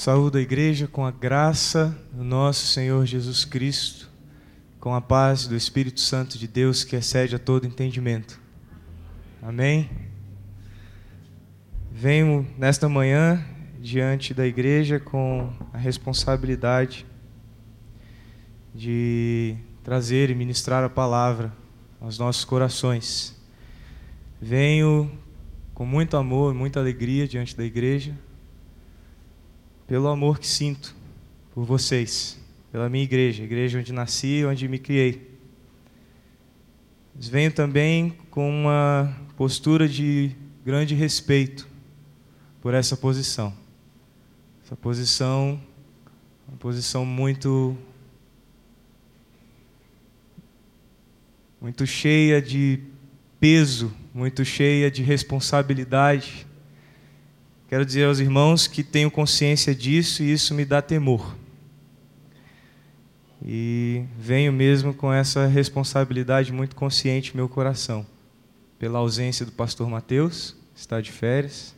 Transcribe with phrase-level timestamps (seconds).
[0.00, 4.08] Saúde a igreja com a graça do nosso Senhor Jesus Cristo,
[4.80, 8.40] com a paz do Espírito Santo de Deus que excede a todo entendimento.
[9.42, 9.90] Amém?
[11.92, 13.44] Venho nesta manhã
[13.78, 17.04] diante da igreja com a responsabilidade
[18.74, 19.54] de
[19.84, 21.52] trazer e ministrar a palavra
[22.00, 23.38] aos nossos corações.
[24.40, 25.12] Venho
[25.74, 28.16] com muito amor, muita alegria diante da igreja
[29.90, 30.94] pelo amor que sinto
[31.52, 32.38] por vocês,
[32.70, 35.36] pela minha igreja, igreja onde nasci, onde me criei.
[37.12, 40.30] Mas venho também com uma postura de
[40.64, 41.66] grande respeito
[42.60, 43.52] por essa posição.
[44.64, 45.60] Essa posição,
[46.46, 47.76] uma posição muito
[51.60, 52.78] muito cheia de
[53.40, 56.46] peso, muito cheia de responsabilidade
[57.70, 61.36] Quero dizer aos irmãos que tenho consciência disso e isso me dá temor.
[63.46, 68.04] E venho mesmo com essa responsabilidade muito consciente no meu coração,
[68.76, 71.72] pela ausência do pastor Mateus, está de férias,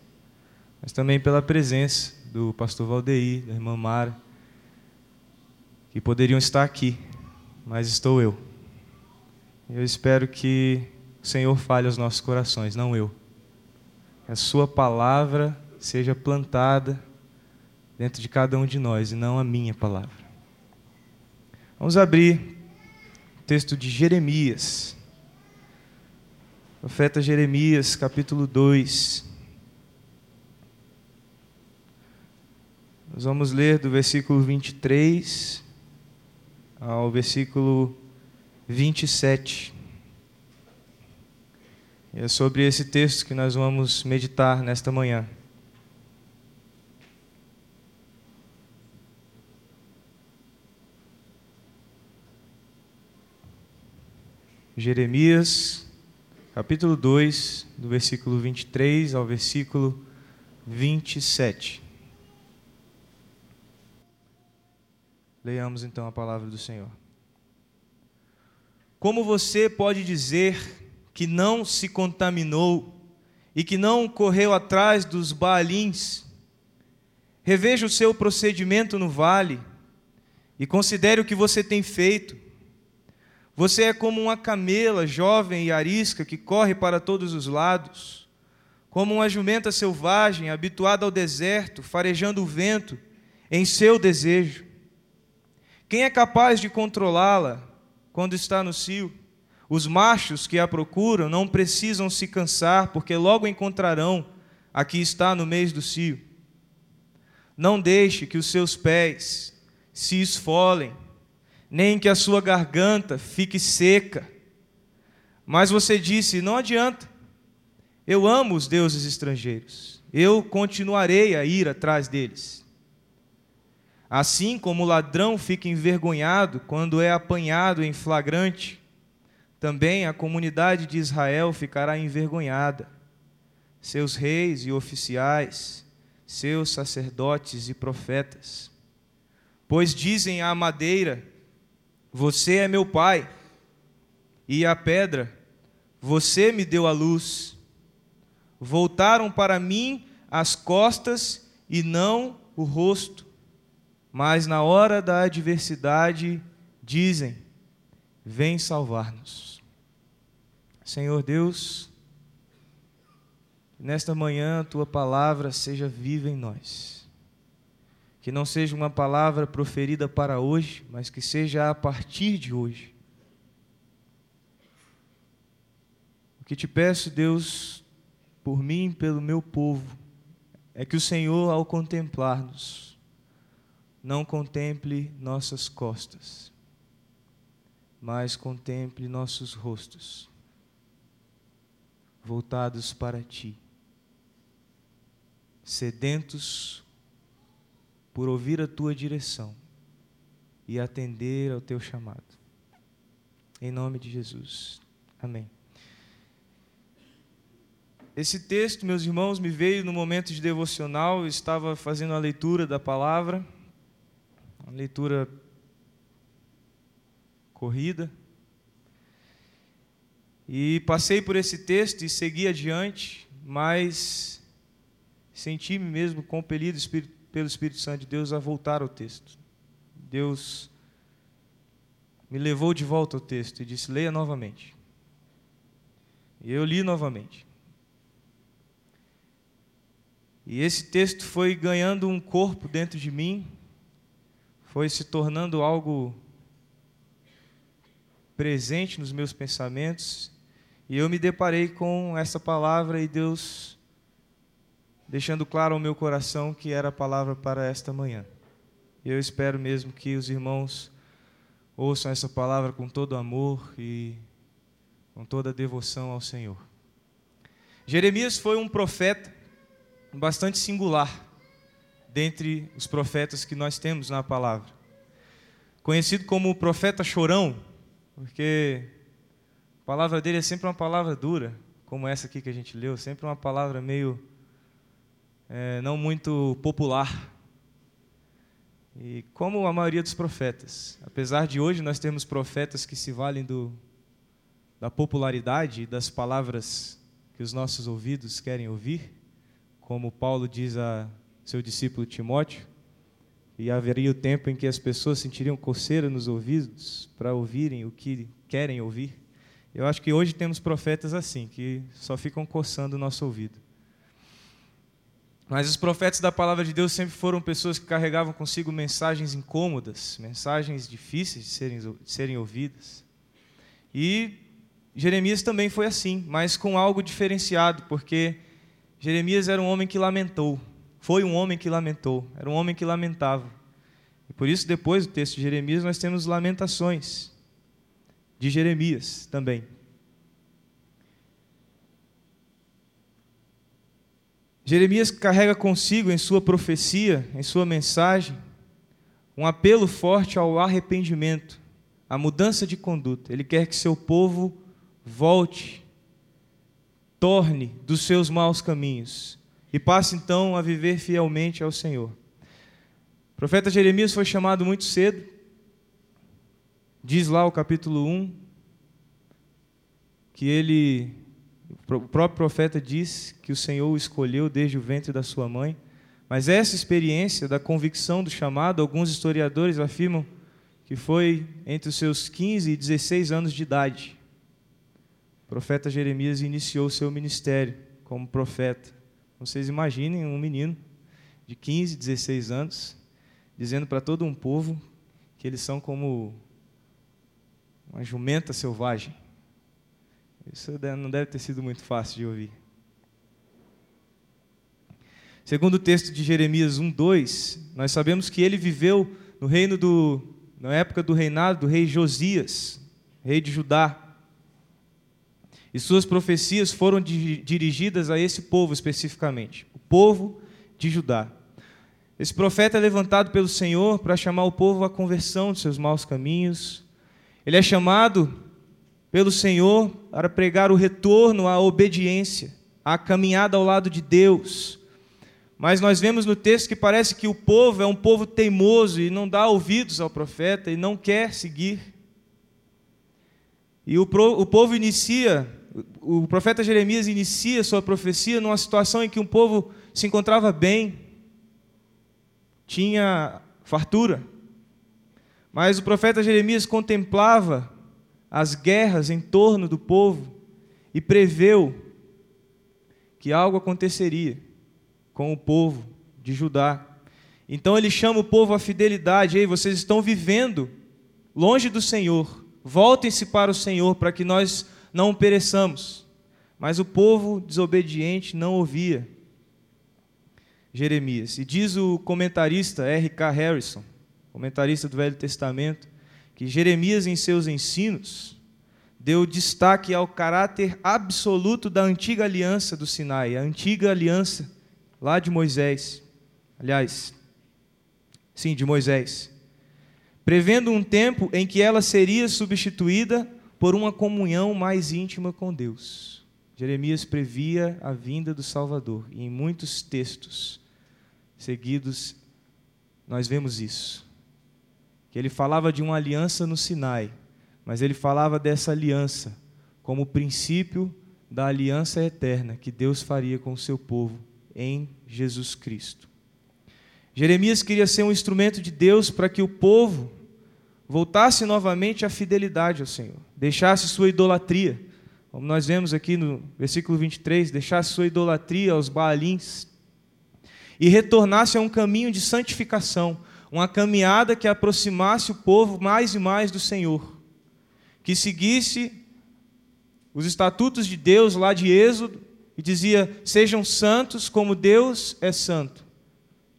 [0.80, 4.16] mas também pela presença do pastor Valdeir, da irmã Mara,
[5.90, 6.98] que poderiam estar aqui,
[7.66, 8.34] mas estou eu.
[9.68, 10.84] Eu espero que
[11.22, 13.14] o Senhor fale aos nossos corações, não eu.
[14.24, 17.02] Que a Sua palavra seja plantada
[17.98, 20.22] dentro de cada um de nós e não a minha palavra.
[21.78, 22.56] Vamos abrir
[23.40, 24.96] o texto de Jeremias.
[26.80, 29.28] Profeta Jeremias, capítulo 2.
[33.12, 35.64] Nós vamos ler do versículo 23
[36.80, 37.96] ao versículo
[38.68, 39.74] 27.
[42.14, 45.28] E é sobre esse texto que nós vamos meditar nesta manhã.
[54.74, 55.86] Jeremias,
[56.54, 60.02] capítulo 2, do versículo 23 ao versículo
[60.66, 61.82] 27.
[65.44, 66.88] Leiamos então a palavra do Senhor.
[68.98, 70.56] Como você pode dizer
[71.12, 72.98] que não se contaminou
[73.54, 76.24] e que não correu atrás dos baalins?
[77.42, 79.60] Reveja o seu procedimento no vale
[80.58, 82.40] e considere o que você tem feito
[83.54, 88.28] você é como uma camela jovem e arisca que corre para todos os lados,
[88.88, 92.98] como uma jumenta selvagem habituada ao deserto, farejando o vento
[93.50, 94.64] em seu desejo.
[95.88, 97.62] Quem é capaz de controlá-la
[98.12, 99.12] quando está no cio?
[99.68, 104.26] Os machos que a procuram não precisam se cansar, porque logo encontrarão
[104.72, 106.20] a que está no mês do cio.
[107.56, 109.54] Não deixe que os seus pés
[109.92, 110.94] se esfolem
[111.74, 114.28] nem que a sua garganta fique seca.
[115.46, 117.08] Mas você disse: não adianta,
[118.06, 122.62] eu amo os deuses estrangeiros, eu continuarei a ir atrás deles.
[124.10, 128.78] Assim como o ladrão fica envergonhado quando é apanhado em flagrante,
[129.58, 132.86] também a comunidade de Israel ficará envergonhada,
[133.80, 135.86] seus reis e oficiais,
[136.26, 138.70] seus sacerdotes e profetas.
[139.66, 141.31] Pois dizem à madeira:
[142.12, 143.28] você é meu pai.
[144.46, 145.32] E a pedra,
[146.00, 147.56] você me deu a luz.
[148.60, 153.26] Voltaram para mim as costas e não o rosto.
[154.12, 156.42] Mas na hora da adversidade
[156.82, 157.38] dizem:
[158.24, 159.62] Vem salvar-nos.
[160.84, 161.88] Senhor Deus,
[163.80, 167.01] nesta manhã tua palavra seja viva em nós
[168.22, 172.94] que não seja uma palavra proferida para hoje, mas que seja a partir de hoje.
[176.40, 177.84] O que te peço, Deus,
[178.44, 179.98] por mim e pelo meu povo,
[180.72, 182.96] é que o Senhor, ao contemplar-nos,
[184.00, 186.52] não contemple nossas costas,
[188.00, 190.30] mas contemple nossos rostos,
[192.22, 193.58] voltados para Ti,
[195.64, 196.81] sedentos
[198.12, 199.54] por ouvir a tua direção
[200.66, 202.22] e atender ao teu chamado.
[203.60, 204.80] Em nome de Jesus.
[205.20, 205.48] Amém.
[208.14, 212.66] Esse texto, meus irmãos, me veio no momento de devocional, eu estava fazendo a leitura
[212.66, 213.46] da palavra,
[214.60, 215.26] uma leitura
[217.54, 218.10] corrida.
[220.46, 224.42] E passei por esse texto e segui adiante, mas
[225.32, 226.76] senti-me mesmo compelido
[227.32, 229.38] pelo Espírito Santo de Deus a voltar ao texto.
[229.96, 230.70] Deus
[232.30, 234.76] me levou de volta ao texto e disse: leia novamente.
[236.40, 237.46] E eu li novamente.
[240.46, 243.46] E esse texto foi ganhando um corpo dentro de mim,
[244.64, 246.14] foi se tornando algo
[248.36, 250.32] presente nos meus pensamentos,
[250.88, 253.78] e eu me deparei com essa palavra e Deus
[255.12, 258.24] deixando claro ao meu coração que era a palavra para esta manhã.
[259.04, 260.90] Eu espero mesmo que os irmãos
[261.76, 264.14] ouçam essa palavra com todo amor e
[265.12, 266.56] com toda devoção ao Senhor.
[267.86, 269.30] Jeremias foi um profeta
[270.14, 271.28] bastante singular
[272.08, 274.72] dentre os profetas que nós temos na palavra.
[275.82, 277.54] Conhecido como o profeta chorão,
[278.14, 278.88] porque
[279.82, 281.54] a palavra dele é sempre uma palavra dura,
[281.84, 284.31] como essa aqui que a gente leu, sempre uma palavra meio
[285.54, 287.30] é, não muito popular.
[288.98, 293.44] E como a maioria dos profetas, apesar de hoje nós termos profetas que se valem
[293.44, 293.70] do,
[294.80, 296.98] da popularidade e das palavras
[297.34, 299.12] que os nossos ouvidos querem ouvir,
[299.78, 301.06] como Paulo diz a
[301.44, 302.66] seu discípulo Timóteo,
[303.58, 307.90] e haveria o tempo em que as pessoas sentiriam coceira nos ouvidos para ouvirem o
[307.90, 309.20] que querem ouvir.
[309.74, 313.61] Eu acho que hoje temos profetas assim, que só ficam coçando o nosso ouvido.
[315.52, 320.16] Mas os profetas da palavra de Deus sempre foram pessoas que carregavam consigo mensagens incômodas,
[320.18, 323.04] mensagens difíceis de serem, de serem ouvidas.
[323.94, 324.32] E
[324.96, 328.36] Jeremias também foi assim, mas com algo diferenciado, porque
[328.98, 330.58] Jeremias era um homem que lamentou.
[330.98, 332.26] Foi um homem que lamentou.
[332.34, 333.44] Era um homem que lamentava.
[334.30, 337.30] E por isso, depois do texto de Jeremias, nós temos lamentações
[338.38, 339.64] de Jeremias também.
[344.64, 348.36] Jeremias carrega consigo em sua profecia, em sua mensagem,
[349.36, 351.60] um apelo forte ao arrependimento,
[352.08, 353.32] à mudança de conduta.
[353.32, 354.56] Ele quer que seu povo
[355.04, 355.84] volte
[357.18, 359.38] torne dos seus maus caminhos
[359.72, 362.10] e passe então a viver fielmente ao Senhor.
[362.10, 365.24] O profeta Jeremias foi chamado muito cedo,
[367.02, 368.32] diz lá o capítulo 1,
[370.34, 371.10] que ele,
[371.96, 375.76] o próprio profeta diz que o Senhor o escolheu desde o ventre da sua mãe,
[376.28, 380.24] mas essa experiência da convicção do chamado, alguns historiadores afirmam
[380.84, 384.16] que foi entre os seus 15 e 16 anos de idade
[385.52, 388.90] profeta Jeremias iniciou seu ministério como profeta.
[389.38, 390.74] Vocês imaginem um menino
[391.46, 392.96] de 15, 16 anos
[393.54, 394.80] dizendo para todo um povo
[395.36, 396.34] que eles são como
[397.92, 399.14] uma jumenta selvagem.
[400.50, 402.50] Isso não deve ter sido muito fácil de ouvir.
[405.44, 409.10] Segundo o texto de Jeremias 1:2, nós sabemos que ele viveu
[409.40, 410.22] no reino do
[410.60, 412.80] na época do reinado do rei Josias,
[413.24, 413.98] rei de Judá.
[415.74, 420.40] E suas profecias foram dirigidas a esse povo especificamente, o povo
[420.78, 421.28] de Judá.
[422.18, 426.04] Esse profeta é levantado pelo Senhor para chamar o povo à conversão de seus maus
[426.04, 426.84] caminhos.
[427.44, 428.32] Ele é chamado
[429.12, 434.80] pelo Senhor para pregar o retorno à obediência, à caminhada ao lado de Deus.
[435.58, 439.10] Mas nós vemos no texto que parece que o povo é um povo teimoso e
[439.10, 441.94] não dá ouvidos ao profeta e não quer seguir.
[443.86, 445.46] E o, povo inicia
[446.00, 450.98] o profeta Jeremias inicia sua profecia numa situação em que um povo se encontrava bem,
[452.66, 454.22] tinha fartura.
[455.52, 457.71] Mas o profeta Jeremias contemplava
[458.34, 460.26] as guerras em torno do povo
[460.94, 461.74] e preveu
[463.18, 464.38] que algo aconteceria
[465.12, 465.84] com o povo
[466.22, 466.86] de Judá.
[467.46, 469.36] Então ele chama o povo à fidelidade.
[469.36, 470.70] Ei, vocês estão vivendo
[471.36, 472.42] longe do Senhor.
[472.64, 476.06] Voltem-se para o Senhor para que nós não pereçamos.
[476.58, 479.06] Mas o povo desobediente não ouvia
[480.72, 481.36] Jeremias.
[481.36, 483.30] E diz o comentarista R.K.
[483.30, 483.84] Harrison,
[484.32, 485.91] comentarista do Velho Testamento,
[486.42, 488.36] que Jeremias, em seus ensinos,
[488.98, 494.50] deu destaque ao caráter absoluto da antiga aliança do Sinai, a antiga aliança
[495.00, 496.02] lá de Moisés.
[496.58, 497.14] Aliás,
[498.34, 499.30] sim, de Moisés.
[500.24, 503.24] Prevendo um tempo em que ela seria substituída
[503.56, 506.26] por uma comunhão mais íntima com Deus.
[506.56, 510.58] Jeremias previa a vinda do Salvador, e em muitos textos
[511.38, 512.16] seguidos
[513.06, 514.10] nós vemos isso.
[515.12, 517.12] Que ele falava de uma aliança no Sinai,
[517.64, 519.40] mas ele falava dessa aliança
[519.80, 520.92] como princípio
[521.30, 524.18] da aliança eterna que Deus faria com o seu povo
[524.54, 526.08] em Jesus Cristo.
[527.14, 530.10] Jeremias queria ser um instrumento de Deus para que o povo
[530.88, 534.80] voltasse novamente à fidelidade ao Senhor, deixasse sua idolatria,
[535.30, 539.66] como nós vemos aqui no versículo 23, deixasse sua idolatria aos Baalins
[540.78, 543.18] e retornasse a um caminho de santificação,
[543.52, 547.20] uma caminhada que aproximasse o povo mais e mais do Senhor,
[548.02, 549.04] que seguisse
[550.14, 552.22] os estatutos de Deus lá de Êxodo
[552.56, 555.84] e dizia: Sejam santos como Deus é santo.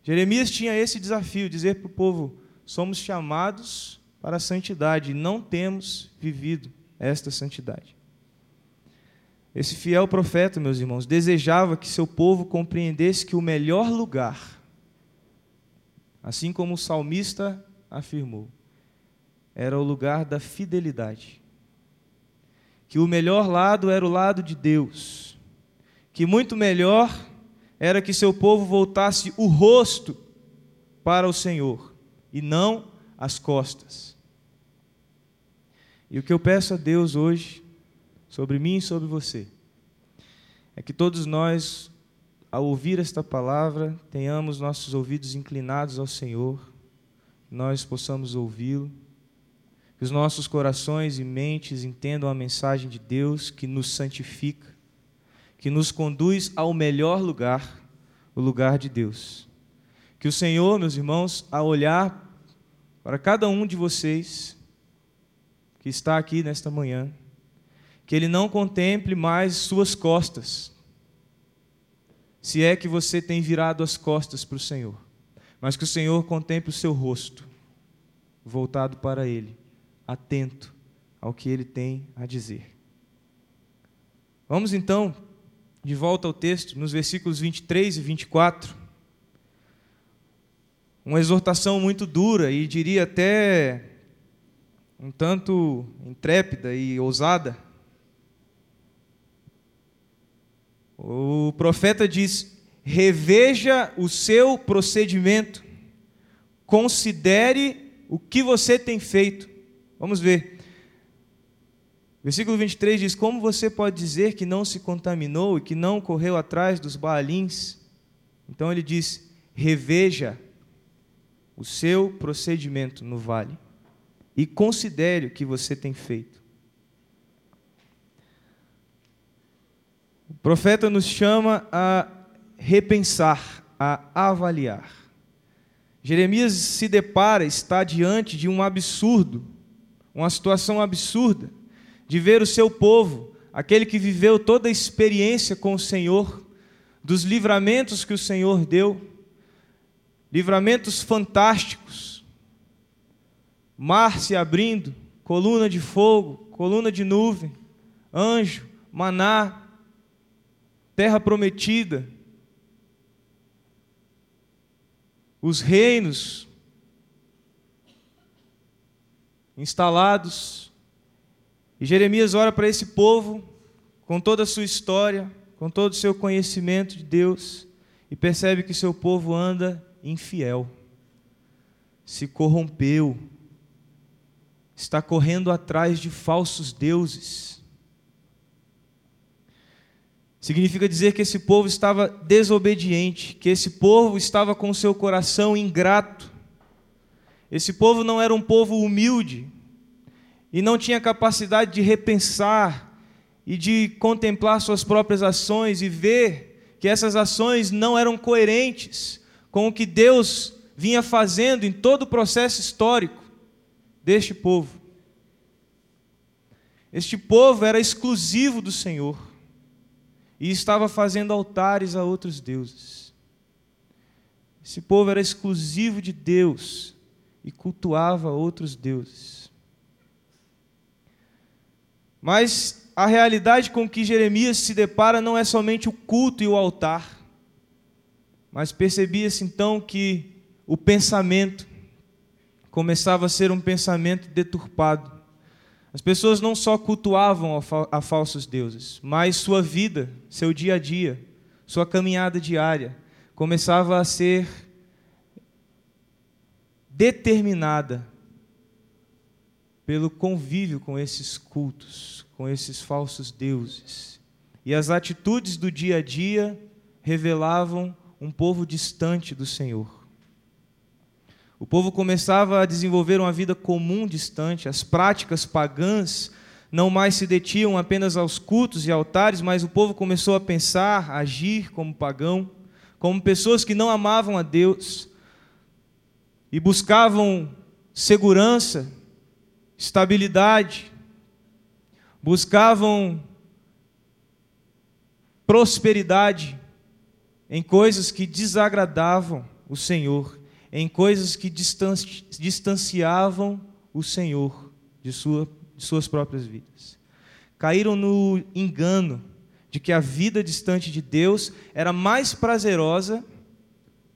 [0.04, 5.42] Jeremias tinha esse desafio, dizer para o povo: somos chamados para a santidade e não
[5.42, 7.96] temos vivido esta santidade.
[9.56, 14.63] Esse fiel profeta, meus irmãos, desejava que seu povo compreendesse que o melhor lugar,
[16.24, 18.50] assim como o salmista afirmou,
[19.54, 21.42] era o lugar da fidelidade.
[22.88, 25.38] Que o melhor lado era o lado de Deus.
[26.14, 27.14] Que muito melhor
[27.80, 30.16] era que seu povo voltasse o rosto
[31.04, 31.94] para o Senhor
[32.32, 32.88] e não
[33.18, 34.16] as costas.
[36.10, 37.64] E o que eu peço a Deus hoje
[38.30, 39.48] sobre mim e sobre você.
[40.76, 41.92] É que todos nós,
[42.54, 46.72] ao ouvir esta palavra, tenhamos nossos ouvidos inclinados ao Senhor,
[47.50, 48.92] nós possamos ouvi-lo,
[49.98, 54.68] que os nossos corações e mentes entendam a mensagem de Deus que nos santifica,
[55.58, 57.82] que nos conduz ao melhor lugar,
[58.36, 59.50] o lugar de Deus.
[60.20, 62.38] Que o Senhor, meus irmãos, a olhar
[63.04, 64.56] para cada um de vocês
[65.80, 67.12] que está aqui nesta manhã,
[68.06, 70.73] que ele não contemple mais suas costas,
[72.44, 74.98] se é que você tem virado as costas para o Senhor,
[75.62, 77.48] mas que o Senhor contemple o seu rosto,
[78.44, 79.56] voltado para Ele,
[80.06, 80.76] atento
[81.22, 82.76] ao que Ele tem a dizer.
[84.48, 85.16] Vamos então
[85.82, 88.76] de volta ao texto, nos versículos 23 e 24.
[91.06, 93.86] Uma exortação muito dura e diria até
[95.00, 97.58] um tanto intrépida e ousada
[101.04, 105.62] O profeta diz: reveja o seu procedimento,
[106.66, 109.50] considere o que você tem feito.
[110.00, 110.60] Vamos ver.
[112.24, 116.38] Versículo 23 diz: Como você pode dizer que não se contaminou e que não correu
[116.38, 117.80] atrás dos Baalins?
[118.48, 120.40] Então ele diz: reveja
[121.58, 123.58] o seu procedimento no vale
[124.38, 126.43] e considere o que você tem feito.
[130.44, 132.06] Profeta nos chama a
[132.58, 134.92] repensar, a avaliar.
[136.04, 139.48] Jeremias se depara, está diante de um absurdo,
[140.14, 141.50] uma situação absurda,
[142.06, 146.46] de ver o seu povo, aquele que viveu toda a experiência com o Senhor,
[147.02, 149.00] dos livramentos que o Senhor deu,
[150.30, 152.26] livramentos fantásticos,
[153.78, 157.54] mar se abrindo, coluna de fogo, coluna de nuvem,
[158.14, 159.63] anjo, maná,
[160.96, 162.08] terra prometida,
[165.42, 166.48] os reinos
[169.58, 170.72] instalados.
[171.80, 173.44] E Jeremias ora para esse povo
[174.06, 177.68] com toda a sua história, com todo o seu conhecimento de Deus,
[178.10, 180.70] e percebe que seu povo anda infiel,
[182.06, 183.18] se corrompeu,
[184.76, 187.63] está correndo atrás de falsos deuses
[190.44, 196.30] Significa dizer que esse povo estava desobediente, que esse povo estava com seu coração ingrato.
[197.50, 199.48] Esse povo não era um povo humilde
[200.52, 202.94] e não tinha capacidade de repensar
[203.48, 209.70] e de contemplar suas próprias ações e ver que essas ações não eram coerentes com
[209.70, 213.24] o que Deus vinha fazendo em todo o processo histórico
[214.04, 214.78] deste povo.
[216.92, 219.32] Este povo era exclusivo do Senhor
[220.44, 223.14] e estava fazendo altares a outros deuses.
[224.62, 226.94] Esse povo era exclusivo de Deus
[227.46, 229.50] e cultuava outros deuses.
[232.22, 236.58] Mas a realidade com que Jeremias se depara não é somente o culto e o
[236.58, 237.18] altar,
[238.52, 241.66] mas percebia-se então que o pensamento
[242.70, 245.10] começava a ser um pensamento deturpado.
[245.94, 251.24] As pessoas não só cultuavam a falsos deuses, mas sua vida, seu dia a dia,
[251.68, 252.98] sua caminhada diária
[253.36, 254.48] começava a ser
[256.90, 258.08] determinada
[259.86, 264.20] pelo convívio com esses cultos, com esses falsos deuses.
[264.66, 266.60] E as atitudes do dia a dia
[267.02, 270.03] revelavam um povo distante do Senhor.
[271.64, 276.30] O povo começava a desenvolver uma vida comum distante, as práticas pagãs
[276.70, 281.10] não mais se detinham apenas aos cultos e altares, mas o povo começou a pensar,
[281.10, 282.52] a agir como pagão,
[283.00, 285.08] como pessoas que não amavam a Deus
[286.52, 287.50] e buscavam
[287.94, 288.92] segurança,
[289.78, 290.92] estabilidade,
[292.22, 293.24] buscavam
[295.48, 296.60] prosperidade
[297.50, 300.43] em coisas que desagradavam o Senhor,
[300.76, 303.62] em coisas que distanciavam
[303.94, 306.98] o Senhor de, sua, de suas próprias vidas.
[307.60, 309.24] Caíram no engano
[309.70, 313.24] de que a vida distante de Deus era mais prazerosa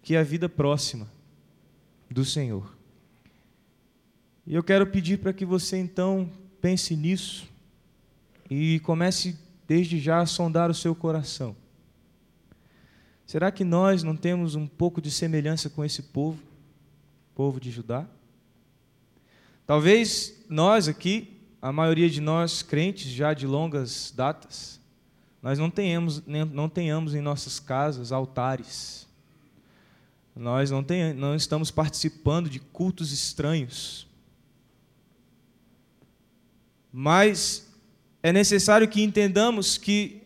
[0.02, 1.08] que a vida próxima
[2.10, 2.76] do Senhor.
[4.48, 6.28] E eu quero pedir para que você então
[6.60, 7.48] pense nisso
[8.50, 9.38] e comece
[9.68, 11.56] desde já a sondar o seu coração.
[13.28, 16.47] Será que nós não temos um pouco de semelhança com esse povo,
[17.38, 18.04] povo de Judá?
[19.68, 24.82] Talvez nós aqui, a maioria de nós crentes já de longas datas,
[25.40, 29.08] nós não tenhamos, não tenhamos em nossas casas altares.
[30.36, 34.08] Nós não, tem, não estamos participando de cultos estranhos.
[36.92, 37.72] Mas
[38.24, 40.24] é necessário que entendamos que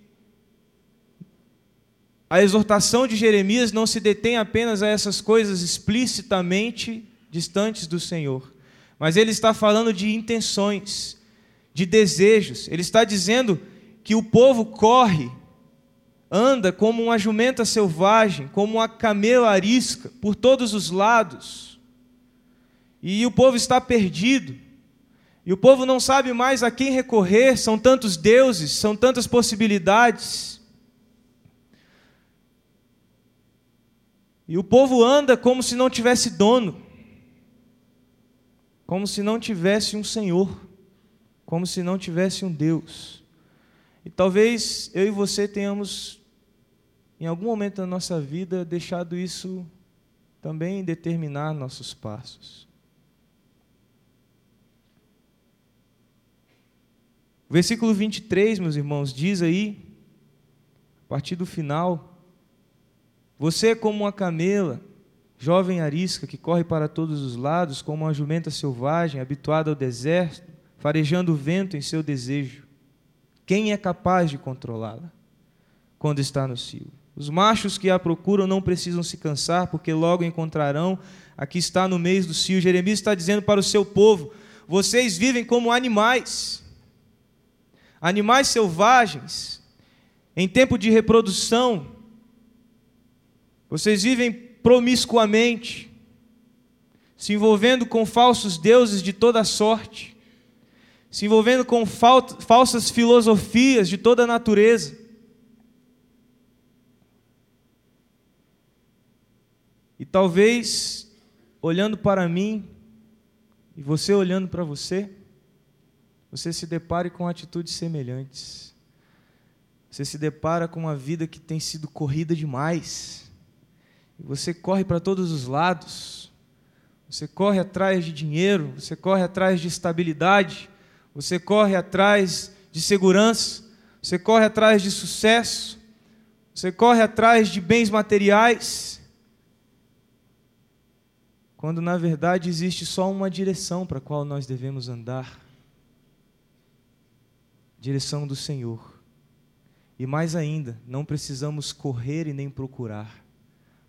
[2.31, 8.53] a exortação de Jeremias não se detém apenas a essas coisas explicitamente distantes do Senhor,
[8.97, 11.17] mas ele está falando de intenções,
[11.73, 12.69] de desejos.
[12.69, 13.59] Ele está dizendo
[14.01, 15.29] que o povo corre,
[16.31, 21.81] anda como uma jumenta selvagem, como uma camela arisca, por todos os lados.
[23.03, 24.55] E o povo está perdido.
[25.45, 30.61] E o povo não sabe mais a quem recorrer, são tantos deuses, são tantas possibilidades.
[34.51, 36.75] E o povo anda como se não tivesse dono,
[38.86, 40.67] como se não tivesse um Senhor,
[41.45, 43.23] como se não tivesse um Deus.
[44.04, 46.19] E talvez eu e você tenhamos,
[47.17, 49.65] em algum momento da nossa vida, deixado isso
[50.41, 52.67] também determinar nossos passos.
[57.49, 59.82] O versículo 23, meus irmãos, diz aí,
[61.06, 62.11] a partir do final,
[63.41, 64.80] você é como uma camela,
[65.36, 70.43] jovem arisca, que corre para todos os lados, como uma jumenta selvagem, habituada ao deserto,
[70.77, 72.67] farejando o vento em seu desejo.
[73.43, 75.12] Quem é capaz de controlá-la
[75.97, 76.86] quando está no cio?
[77.15, 80.99] Os machos que a procuram não precisam se cansar, porque logo encontrarão.
[81.36, 82.62] Aqui está no mês do cio.
[82.62, 84.32] Jeremias está dizendo para o seu povo:
[84.67, 86.62] vocês vivem como animais
[87.99, 89.62] animais selvagens,
[90.36, 92.00] em tempo de reprodução,
[93.71, 95.89] vocês vivem promiscuamente,
[97.15, 100.17] se envolvendo com falsos deuses de toda sorte,
[101.10, 104.99] se envolvendo com falsas filosofias de toda natureza.
[109.97, 111.10] E talvez,
[111.62, 112.67] olhando para mim,
[113.77, 115.10] e você olhando para você,
[116.29, 118.75] você se depare com atitudes semelhantes.
[119.89, 123.31] Você se depara com uma vida que tem sido corrida demais.
[124.21, 126.31] E você corre para todos os lados.
[127.10, 130.69] Você corre atrás de dinheiro, você corre atrás de estabilidade,
[131.13, 133.65] você corre atrás de segurança,
[134.01, 135.77] você corre atrás de sucesso,
[136.55, 139.01] você corre atrás de bens materiais.
[141.57, 145.38] Quando na verdade existe só uma direção para a qual nós devemos andar
[147.77, 149.01] direção do Senhor.
[149.99, 153.20] E mais ainda, não precisamos correr e nem procurar,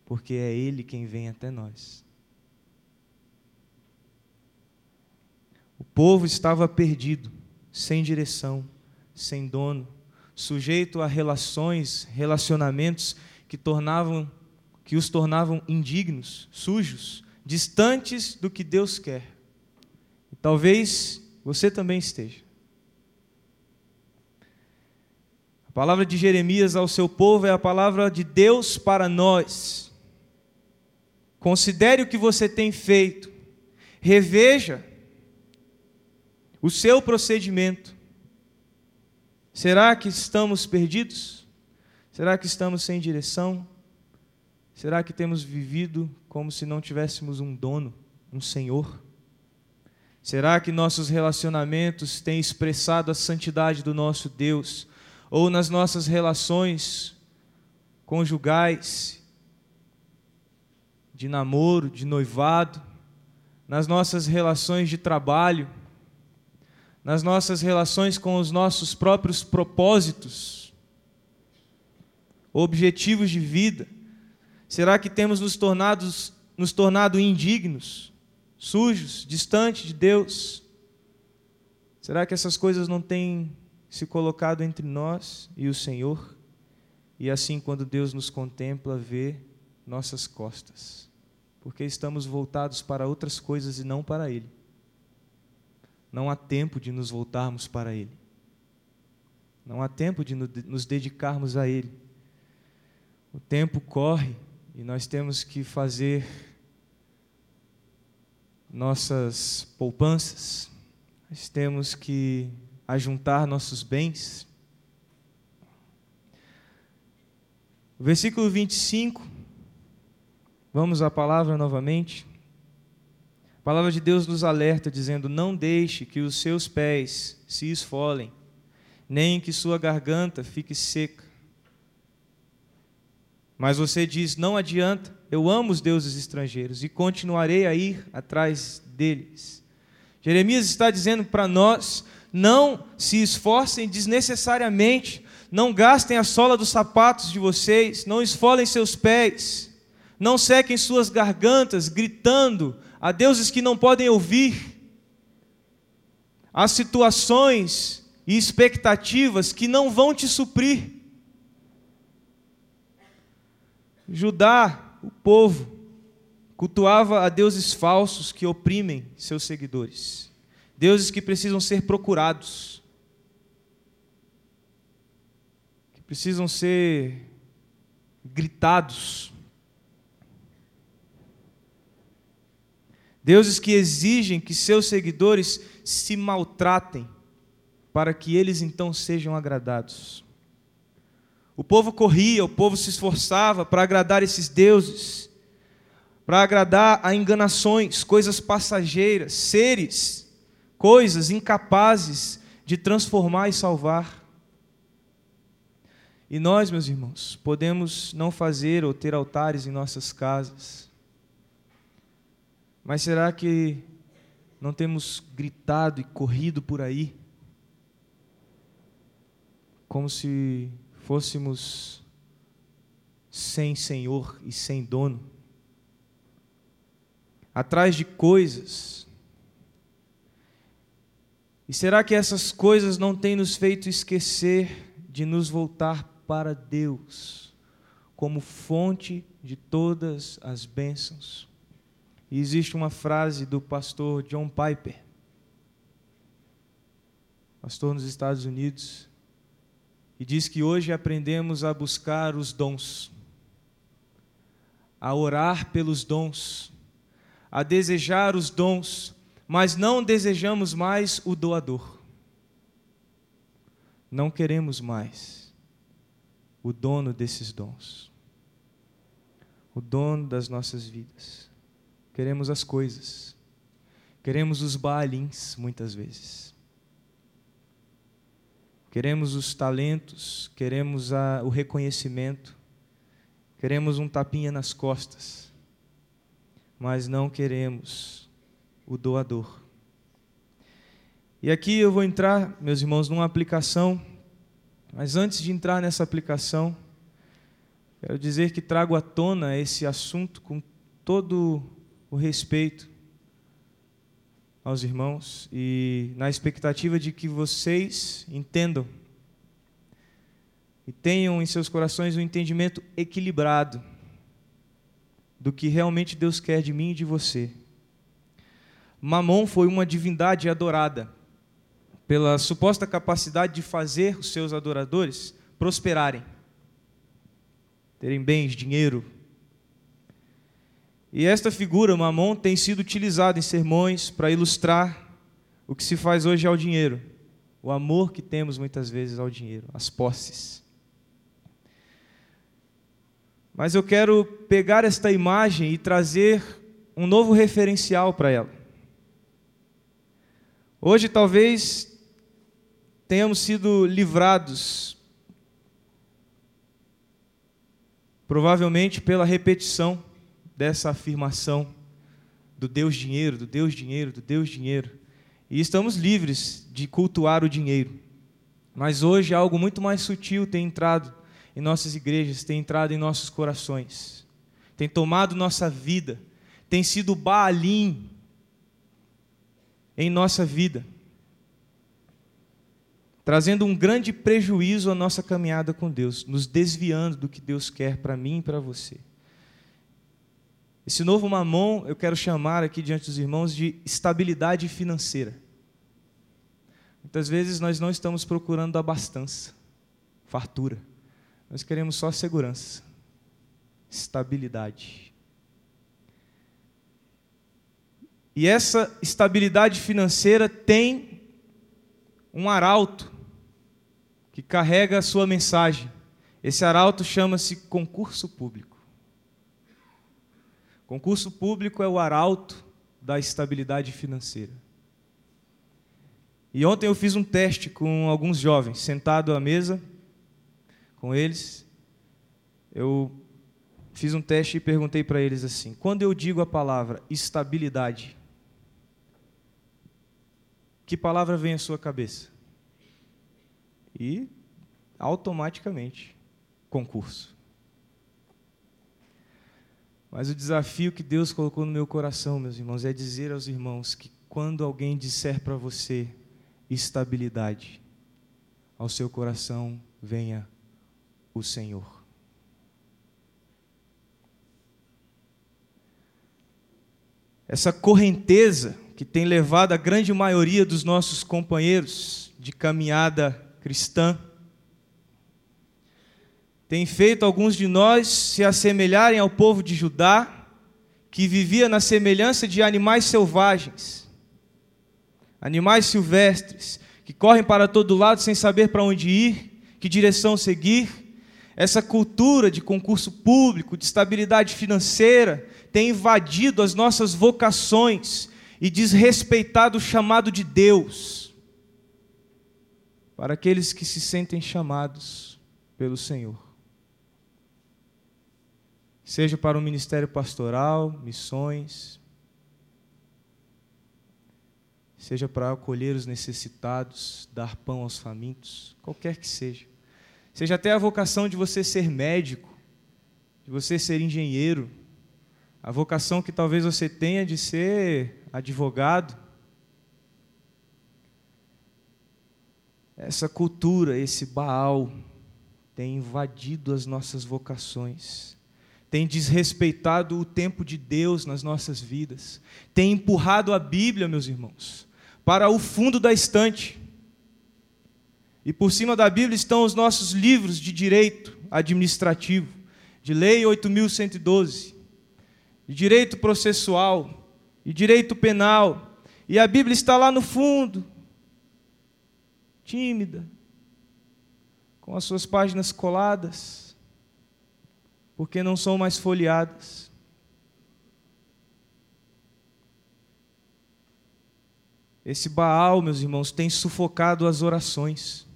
[0.04, 2.04] porque é Ele quem vem até nós.
[5.78, 7.30] O povo estava perdido,
[7.70, 8.64] sem direção,
[9.14, 9.86] sem dono,
[10.34, 13.16] sujeito a relações, relacionamentos
[13.48, 14.30] que tornavam
[14.84, 19.22] que os tornavam indignos, sujos, distantes do que Deus quer.
[20.32, 22.40] E talvez você também esteja.
[25.68, 29.91] A palavra de Jeremias ao seu povo é a palavra de Deus para nós.
[31.42, 33.30] Considere o que você tem feito,
[34.00, 34.82] reveja
[36.62, 37.94] o seu procedimento.
[39.52, 41.46] Será que estamos perdidos?
[42.12, 43.66] Será que estamos sem direção?
[44.72, 47.92] Será que temos vivido como se não tivéssemos um dono,
[48.32, 49.02] um Senhor?
[50.22, 54.86] Será que nossos relacionamentos têm expressado a santidade do nosso Deus?
[55.32, 57.16] ou nas nossas relações
[58.04, 59.21] conjugais,
[61.22, 62.82] de namoro, de noivado,
[63.68, 65.70] nas nossas relações de trabalho,
[67.04, 70.74] nas nossas relações com os nossos próprios propósitos,
[72.52, 73.86] objetivos de vida?
[74.68, 75.56] Será que temos nos,
[76.56, 78.12] nos tornado indignos,
[78.58, 80.64] sujos, distantes de Deus?
[82.00, 83.56] Será que essas coisas não têm
[83.88, 86.36] se colocado entre nós e o Senhor?
[87.16, 89.36] E assim, quando Deus nos contempla, vê
[89.86, 91.11] nossas costas,
[91.62, 94.50] porque estamos voltados para outras coisas e não para Ele.
[96.10, 98.10] Não há tempo de nos voltarmos para Ele.
[99.64, 101.90] Não há tempo de nos dedicarmos a Ele.
[103.32, 104.36] O tempo corre
[104.74, 106.26] e nós temos que fazer
[108.68, 110.70] nossas poupanças,
[111.30, 112.50] nós temos que
[112.88, 114.46] ajuntar nossos bens.
[117.98, 119.31] O versículo 25,
[120.72, 122.26] vamos à palavra novamente.
[123.60, 128.32] A palavra de Deus nos alerta, dizendo: Não deixe que os seus pés se esfolem,
[129.08, 131.24] nem que sua garganta fique seca.
[133.56, 138.82] Mas você diz: Não adianta, eu amo os deuses estrangeiros e continuarei a ir atrás
[138.96, 139.62] deles.
[140.20, 147.30] Jeremias está dizendo para nós: não se esforcem desnecessariamente, não gastem a sola dos sapatos
[147.30, 149.71] de vocês, não esfolem seus pés,
[150.22, 154.80] não sequem suas gargantas gritando a deuses que não podem ouvir,
[156.54, 160.92] a situações e expectativas que não vão te suprir.
[164.08, 165.76] Judá, o povo,
[166.56, 170.30] cultuava a deuses falsos que oprimem seus seguidores,
[170.78, 172.80] deuses que precisam ser procurados,
[175.94, 177.28] que precisam ser
[178.24, 179.31] gritados,
[183.22, 187.08] deuses que exigem que seus seguidores se maltratem
[187.92, 190.24] para que eles então sejam agradados.
[191.56, 195.28] O povo corria, o povo se esforçava para agradar esses deuses,
[196.24, 200.32] para agradar a enganações, coisas passageiras, seres,
[200.78, 204.22] coisas incapazes de transformar e salvar.
[206.30, 210.88] E nós, meus irmãos, podemos não fazer ou ter altares em nossas casas,
[212.84, 213.84] mas será que
[214.60, 217.14] não temos gritado e corrido por aí,
[219.88, 220.70] como se
[221.02, 222.02] fôssemos
[223.30, 225.20] sem Senhor e sem dono,
[227.54, 229.06] atrás de coisas.
[231.68, 237.54] E será que essas coisas não têm nos feito esquecer de nos voltar para Deus
[238.14, 241.51] como fonte de todas as bênçãos?
[242.32, 245.04] E existe uma frase do pastor John Piper,
[247.60, 249.06] pastor nos Estados Unidos,
[250.18, 253.12] e diz que hoje aprendemos a buscar os dons,
[254.98, 256.72] a orar pelos dons,
[257.50, 259.14] a desejar os dons,
[259.46, 262.00] mas não desejamos mais o doador.
[264.10, 265.52] Não queremos mais
[266.62, 268.10] o dono desses dons,
[269.74, 271.51] o dono das nossas vidas.
[272.12, 273.34] Queremos as coisas,
[274.22, 276.54] queremos os baalins, muitas vezes.
[278.90, 282.54] Queremos os talentos, queremos a, o reconhecimento,
[283.58, 285.50] queremos um tapinha nas costas,
[286.78, 288.28] mas não queremos
[288.86, 289.62] o doador.
[291.42, 294.00] E aqui eu vou entrar, meus irmãos, numa aplicação,
[294.92, 296.76] mas antes de entrar nessa aplicação,
[297.98, 300.62] quero dizer que trago à tona esse assunto com
[301.02, 301.62] todo
[302.12, 302.90] o respeito
[304.62, 308.86] aos irmãos e na expectativa de que vocês entendam
[310.86, 313.82] e tenham em seus corações um entendimento equilibrado
[315.40, 317.50] do que realmente Deus quer de mim e de você.
[319.00, 321.10] Mamon foi uma divindade adorada
[322.06, 326.22] pela suposta capacidade de fazer os seus adoradores prosperarem,
[327.98, 329.02] terem bens, dinheiro,
[331.12, 335.14] e esta figura, Mamon, tem sido utilizada em sermões para ilustrar
[335.66, 337.02] o que se faz hoje ao dinheiro,
[337.62, 340.64] o amor que temos muitas vezes ao dinheiro, as posses.
[343.54, 346.42] Mas eu quero pegar esta imagem e trazer
[346.96, 348.50] um novo referencial para ela.
[350.80, 351.92] Hoje talvez
[353.06, 354.96] tenhamos sido livrados,
[358.26, 360.02] provavelmente pela repetição
[360.62, 361.74] dessa afirmação
[362.56, 364.92] do Deus dinheiro, do Deus dinheiro, do Deus dinheiro.
[365.50, 367.98] E estamos livres de cultuar o dinheiro.
[368.72, 371.12] Mas hoje algo muito mais sutil tem entrado
[371.56, 374.24] em nossas igrejas, tem entrado em nossos corações,
[374.76, 376.20] tem tomado nossa vida,
[376.70, 378.08] tem sido Baalim
[379.96, 380.86] em nossa vida,
[383.24, 387.96] trazendo um grande prejuízo à nossa caminhada com Deus, nos desviando do que Deus quer
[387.96, 389.00] para mim e para você.
[390.86, 395.40] Esse novo mamão eu quero chamar aqui diante dos irmãos de estabilidade financeira.
[397.02, 399.54] Muitas vezes nós não estamos procurando abastança,
[400.26, 400.78] fartura.
[401.50, 402.82] Nós queremos só segurança,
[403.90, 405.12] estabilidade.
[408.34, 411.20] E essa estabilidade financeira tem
[412.32, 413.12] um arauto
[414.32, 415.90] que carrega a sua mensagem.
[416.42, 418.71] Esse arauto chama-se concurso público.
[420.92, 422.62] Concurso público é o arauto
[423.00, 424.52] da estabilidade financeira.
[426.52, 429.80] E ontem eu fiz um teste com alguns jovens, sentado à mesa
[430.96, 431.66] com eles.
[432.70, 433.10] Eu
[433.94, 438.14] fiz um teste e perguntei para eles assim: quando eu digo a palavra estabilidade,
[440.84, 442.28] que palavra vem à sua cabeça?
[443.98, 444.28] E
[444.98, 446.14] automaticamente,
[446.68, 447.34] concurso.
[450.12, 453.94] Mas o desafio que Deus colocou no meu coração, meus irmãos, é dizer aos irmãos
[453.94, 456.06] que quando alguém disser para você
[456.68, 457.80] estabilidade,
[458.78, 460.46] ao seu coração venha
[461.32, 462.04] o Senhor.
[467.48, 473.30] Essa correnteza que tem levado a grande maioria dos nossos companheiros de caminhada
[473.62, 474.18] cristã,
[476.72, 480.46] tem feito alguns de nós se assemelharem ao povo de Judá,
[481.10, 484.08] que vivia na semelhança de animais selvagens,
[485.38, 490.88] animais silvestres, que correm para todo lado sem saber para onde ir, que direção seguir.
[491.54, 499.76] Essa cultura de concurso público, de estabilidade financeira, tem invadido as nossas vocações e desrespeitado
[499.76, 501.34] o chamado de Deus
[503.14, 505.38] para aqueles que se sentem chamados
[505.76, 506.51] pelo Senhor
[509.12, 512.00] seja para o ministério pastoral, missões,
[514.96, 519.66] seja para acolher os necessitados, dar pão aos famintos, qualquer que seja.
[520.32, 522.56] Seja até a vocação de você ser médico,
[523.44, 524.70] de você ser engenheiro,
[525.62, 529.14] a vocação que talvez você tenha de ser advogado.
[532.96, 534.90] Essa cultura, esse Baal,
[535.74, 538.40] tem invadido as nossas vocações
[538.92, 542.42] tem desrespeitado o tempo de Deus nas nossas vidas,
[542.74, 544.86] tem empurrado a Bíblia, meus irmãos,
[545.24, 546.78] para o fundo da estante.
[548.44, 552.52] E por cima da Bíblia estão os nossos livros de direito administrativo,
[553.02, 554.74] de Lei 8112,
[555.66, 557.32] de direito processual,
[557.64, 560.84] de direito penal, e a Bíblia está lá no fundo,
[562.62, 563.26] tímida,
[564.82, 566.71] com as suas páginas coladas
[568.16, 569.90] porque não são mais folheadas.
[575.04, 578.26] Esse Baal, meus irmãos, tem sufocado as orações,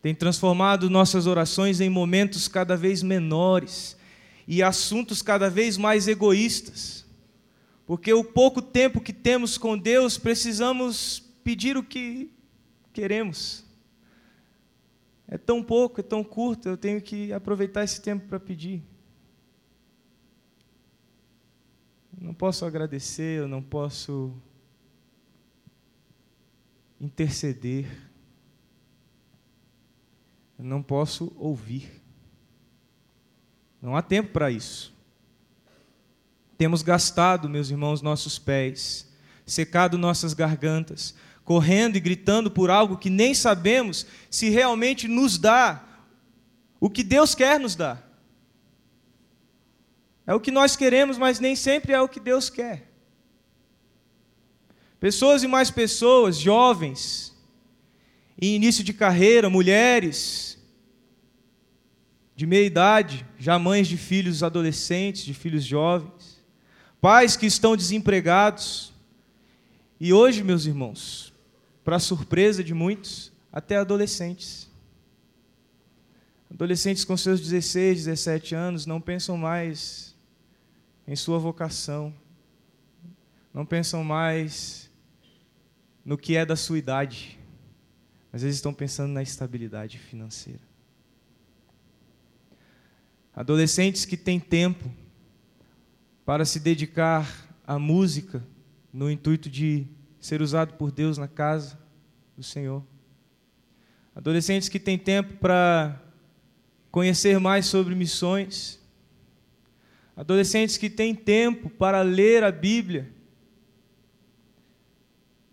[0.00, 3.96] tem transformado nossas orações em momentos cada vez menores
[4.48, 7.04] e assuntos cada vez mais egoístas,
[7.86, 12.30] porque o pouco tempo que temos com Deus, precisamos pedir o que
[12.92, 13.64] queremos.
[15.32, 18.82] É tão pouco, é tão curto, eu tenho que aproveitar esse tempo para pedir.
[22.20, 24.34] Não posso agradecer, eu não posso
[27.00, 27.86] interceder,
[30.58, 32.02] eu não posso ouvir.
[33.80, 34.94] Não há tempo para isso.
[36.58, 39.10] Temos gastado, meus irmãos, nossos pés,
[39.46, 41.14] secado nossas gargantas,
[41.44, 45.84] correndo e gritando por algo que nem sabemos se realmente nos dá
[46.80, 48.08] o que Deus quer nos dar.
[50.26, 52.90] É o que nós queremos, mas nem sempre é o que Deus quer.
[55.00, 57.36] Pessoas e mais pessoas, jovens,
[58.40, 60.58] em início de carreira, mulheres,
[62.36, 66.42] de meia idade, já mães de filhos adolescentes, de filhos jovens,
[67.00, 68.92] pais que estão desempregados.
[70.00, 71.31] E hoje, meus irmãos,
[71.84, 74.70] para surpresa de muitos, até adolescentes.
[76.50, 80.14] Adolescentes com seus 16, 17 anos não pensam mais
[81.06, 82.14] em sua vocação,
[83.52, 84.90] não pensam mais
[86.04, 87.38] no que é da sua idade,
[88.30, 90.60] mas eles estão pensando na estabilidade financeira.
[93.34, 94.90] Adolescentes que têm tempo
[96.24, 98.44] para se dedicar à música
[98.92, 99.86] no intuito de
[100.22, 101.76] ser usado por Deus na casa
[102.36, 102.82] do Senhor.
[104.14, 106.00] Adolescentes que têm tempo para
[106.92, 108.80] conhecer mais sobre missões.
[110.16, 113.10] Adolescentes que têm tempo para ler a Bíblia.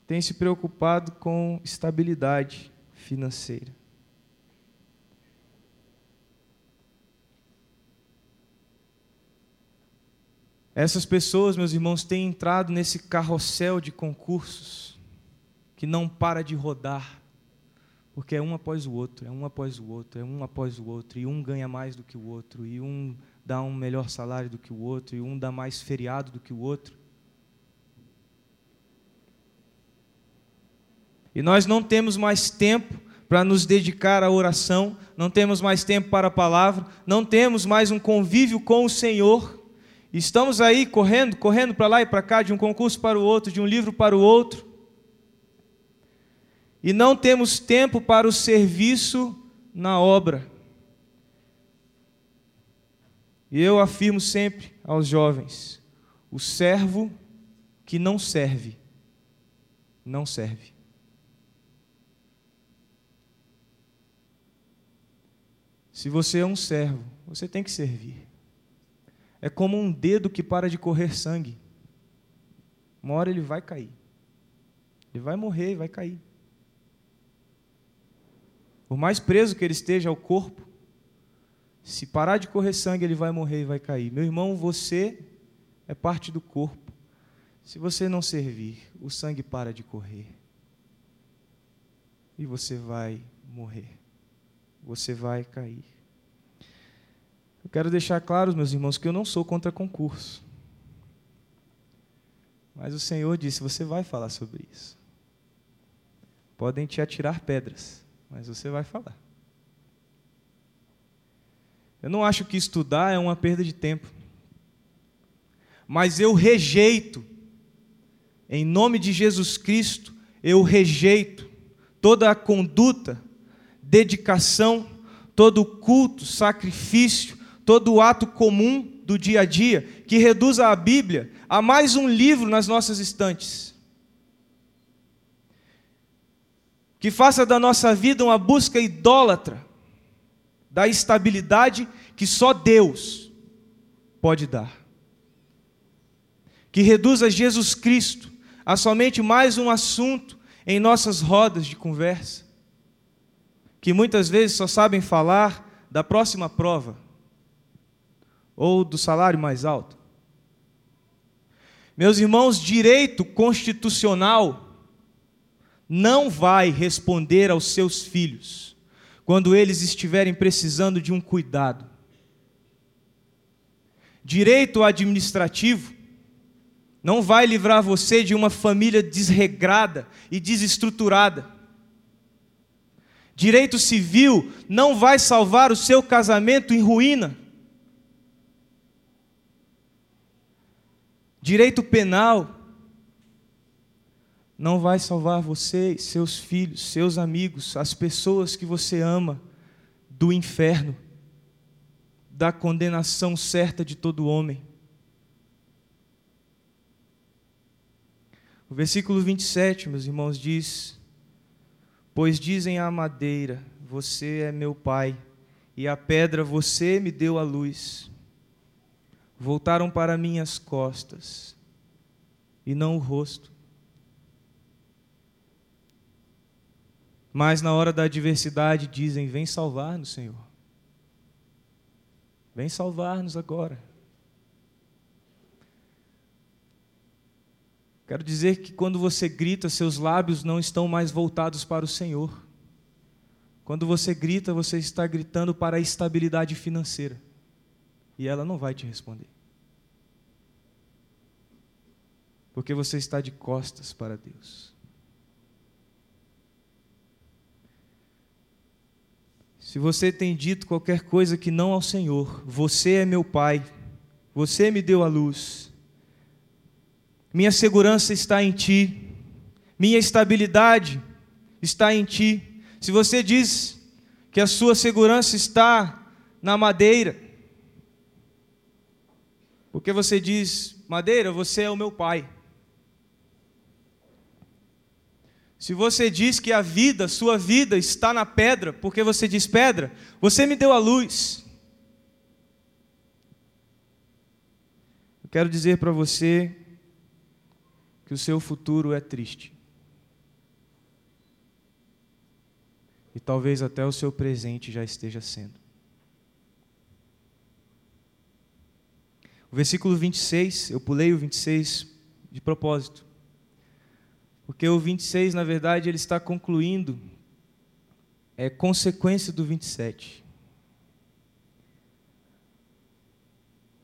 [0.05, 3.78] Têm se preocupado com estabilidade financeira.
[10.79, 14.97] Essas pessoas, meus irmãos, têm entrado nesse carrossel de concursos
[15.75, 17.19] que não para de rodar,
[18.13, 20.85] porque é um após o outro, é um após o outro, é um após o
[20.85, 23.13] outro, e um ganha mais do que o outro, e um
[23.45, 26.53] dá um melhor salário do que o outro, e um dá mais feriado do que
[26.53, 26.97] o outro.
[31.35, 36.09] E nós não temos mais tempo para nos dedicar à oração, não temos mais tempo
[36.09, 39.58] para a palavra, não temos mais um convívio com o Senhor
[40.11, 43.51] Estamos aí correndo, correndo para lá e para cá, de um concurso para o outro,
[43.51, 44.67] de um livro para o outro.
[46.81, 49.37] E não temos tempo para o serviço
[49.73, 50.49] na obra.
[53.51, 55.79] E eu afirmo sempre aos jovens:
[56.31, 57.11] o servo
[57.85, 58.77] que não serve,
[60.03, 60.73] não serve.
[65.91, 68.28] Se você é um servo, você tem que servir
[69.41, 71.57] é como um dedo que para de correr sangue.
[73.01, 73.89] Uma hora ele vai cair.
[75.13, 76.19] Ele vai morrer, vai cair.
[78.87, 80.67] Por mais preso que ele esteja ao corpo,
[81.83, 84.11] se parar de correr sangue, ele vai morrer e vai cair.
[84.11, 85.19] Meu irmão, você
[85.87, 86.91] é parte do corpo.
[87.63, 90.27] Se você não servir, o sangue para de correr.
[92.37, 93.21] E você vai
[93.53, 93.97] morrer.
[94.83, 95.83] Você vai cair.
[97.69, 100.43] Eu quero deixar claro, meus irmãos, que eu não sou contra concurso.
[102.75, 104.97] Mas o Senhor disse: você vai falar sobre isso.
[106.57, 109.15] Podem te atirar pedras, mas você vai falar.
[112.01, 114.07] Eu não acho que estudar é uma perda de tempo.
[115.87, 117.23] Mas eu rejeito,
[118.49, 121.47] em nome de Jesus Cristo, eu rejeito
[122.01, 123.21] toda a conduta,
[123.79, 124.89] dedicação,
[125.35, 127.37] todo o culto, sacrifício,
[127.69, 132.09] todo o ato comum do dia a dia que reduza a Bíblia a mais um
[132.09, 133.75] livro nas nossas estantes.
[136.99, 139.63] Que faça da nossa vida uma busca idólatra
[140.71, 143.31] da estabilidade que só Deus
[144.19, 144.75] pode dar.
[146.71, 148.31] Que reduza Jesus Cristo
[148.65, 152.47] a somente mais um assunto em nossas rodas de conversa.
[153.79, 157.08] Que muitas vezes só sabem falar da próxima prova
[158.59, 159.97] ou do salário mais alto?
[161.95, 164.75] Meus irmãos, direito constitucional
[165.87, 168.75] não vai responder aos seus filhos
[169.23, 171.85] quando eles estiverem precisando de um cuidado.
[174.25, 175.93] Direito administrativo
[177.01, 181.49] não vai livrar você de uma família desregrada e desestruturada.
[183.35, 187.37] Direito civil não vai salvar o seu casamento em ruína.
[191.41, 192.59] Direito penal
[194.57, 199.41] não vai salvar você, seus filhos, seus amigos, as pessoas que você ama
[200.09, 200.95] do inferno,
[202.29, 204.61] da condenação certa de todo homem.
[208.69, 210.99] O versículo 27, meus irmãos, diz:
[212.13, 215.17] Pois dizem à madeira, Você é meu pai,
[215.75, 218.11] e à pedra, Você me deu a luz
[219.39, 221.55] voltaram para minhas costas
[222.65, 223.51] e não o rosto.
[227.31, 230.35] Mas na hora da adversidade dizem: Vem salvar-nos, Senhor.
[232.53, 233.81] Vem salvar-nos agora.
[238.05, 242.45] Quero dizer que quando você grita, seus lábios não estão mais voltados para o Senhor.
[243.63, 247.28] Quando você grita, você está gritando para a estabilidade financeira
[248.19, 249.29] e ela não vai te responder.
[252.53, 254.73] Porque você está de costas para Deus.
[259.57, 263.63] Se você tem dito qualquer coisa que não ao Senhor, você é meu Pai,
[264.35, 265.71] você me deu a luz,
[267.31, 269.07] Minha segurança está em ti.
[269.77, 271.01] Minha estabilidade
[271.61, 272.63] está em ti.
[272.81, 273.79] Se você diz
[274.31, 276.11] que a sua segurança está
[276.41, 277.28] na madeira,
[279.71, 282.27] porque você diz, madeira, você é o meu pai.
[285.59, 289.93] Se você diz que a vida, sua vida está na pedra, porque você diz pedra,
[290.21, 291.45] você me deu a luz.
[295.21, 296.55] Eu quero dizer para você
[298.05, 299.53] que o seu futuro é triste.
[303.13, 305.58] E talvez até o seu presente já esteja sendo.
[309.51, 311.87] O versículo 26, eu pulei o 26
[312.31, 313.05] de propósito.
[314.45, 316.99] Porque o 26, na verdade, ele está concluindo
[318.41, 320.23] é consequência do 27.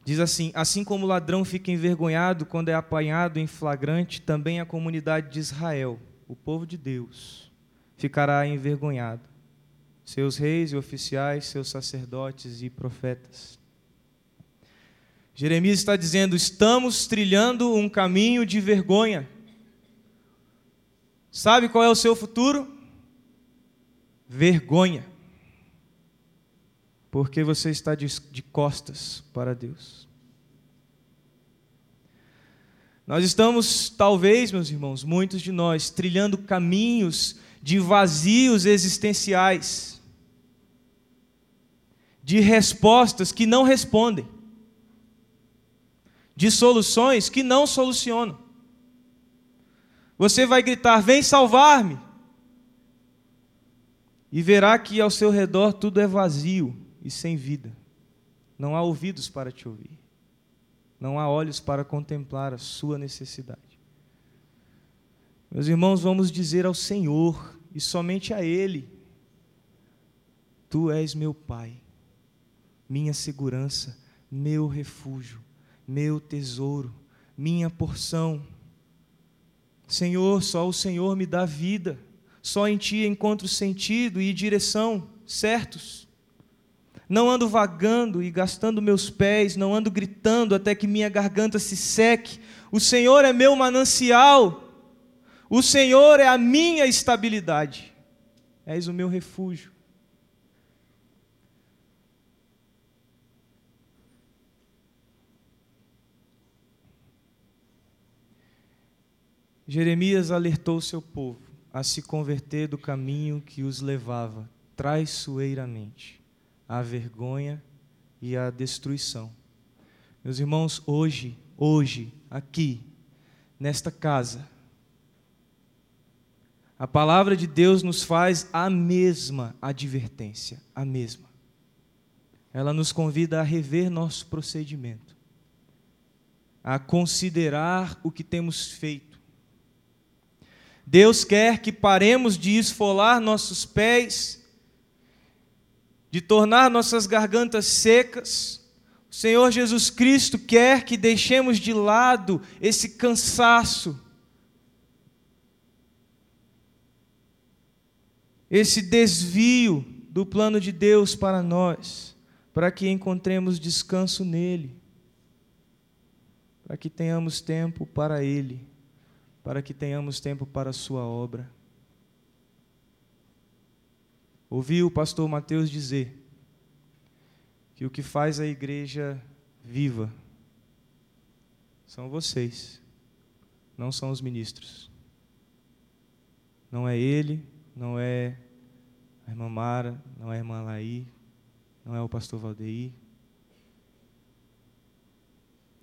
[0.06, 4.66] Diz assim: Assim como o ladrão fica envergonhado quando é apanhado em flagrante, também a
[4.66, 7.52] comunidade de Israel, o povo de Deus,
[7.98, 9.28] ficará envergonhado.
[10.06, 13.60] Seus reis e oficiais, seus sacerdotes e profetas.
[15.36, 19.30] Jeremias está dizendo: estamos trilhando um caminho de vergonha.
[21.30, 22.74] Sabe qual é o seu futuro?
[24.28, 25.06] Vergonha.
[27.12, 30.08] Porque você está de, de costas para Deus.
[33.06, 40.02] Nós estamos, talvez, meus irmãos, muitos de nós, trilhando caminhos de vazios existenciais,
[42.24, 44.35] de respostas que não respondem
[46.36, 48.38] de soluções que não solucionam.
[50.18, 52.00] Você vai gritar: Vem salvar-me!
[54.32, 57.76] E verá que ao seu redor tudo é vazio e sem vida.
[58.60, 59.98] Não há ouvidos para te ouvir.
[61.00, 63.80] Não há olhos para contemplar a sua necessidade.
[65.50, 68.90] Meus irmãos, vamos dizer ao Senhor e somente a Ele:
[70.70, 71.82] Tu és meu Pai,
[72.90, 73.98] minha segurança,
[74.30, 75.45] meu refúgio
[75.88, 76.94] meu tesouro,
[77.38, 78.42] minha porção.
[79.88, 82.00] Senhor, só o Senhor me dá vida,
[82.42, 86.08] só em Ti encontro sentido e direção certos.
[87.08, 91.78] Não ando vagando e gastando meus pés, não ando gritando até que minha garganta se
[91.78, 92.40] seque.
[92.72, 94.64] O Senhor é meu manancial,
[95.50, 97.94] o Senhor é a minha estabilidade,
[98.66, 99.75] és o meu refúgio.
[109.68, 111.42] Jeremias alertou seu povo
[111.74, 116.22] a se converter do caminho que os levava traiçoeiramente
[116.70, 117.64] à vergonha
[118.22, 119.32] e à destruição.
[120.24, 122.82] Meus irmãos, hoje, hoje, aqui,
[123.60, 124.48] nesta casa,
[126.78, 131.28] a palavra de Deus nos faz a mesma advertência, a mesma.
[132.54, 135.16] Ela nos convida a rever nosso procedimento,
[136.64, 139.15] a considerar o que temos feito
[140.86, 144.44] Deus quer que paremos de esfolar nossos pés,
[146.12, 148.64] de tornar nossas gargantas secas.
[149.10, 154.00] O Senhor Jesus Cristo quer que deixemos de lado esse cansaço,
[158.50, 162.16] esse desvio do plano de Deus para nós,
[162.54, 164.80] para que encontremos descanso nele,
[166.64, 168.75] para que tenhamos tempo para Ele
[169.46, 171.48] para que tenhamos tempo para a Sua obra.
[174.50, 176.20] Ouvi o pastor Mateus dizer
[177.76, 179.22] que o que faz a igreja
[179.64, 180.12] viva
[181.86, 182.82] são vocês,
[183.78, 184.90] não são os ministros.
[186.72, 188.40] Não é ele, não é
[189.28, 191.08] a irmã Mara, não é a irmã Laí,
[191.86, 192.92] não é o pastor Valdeir.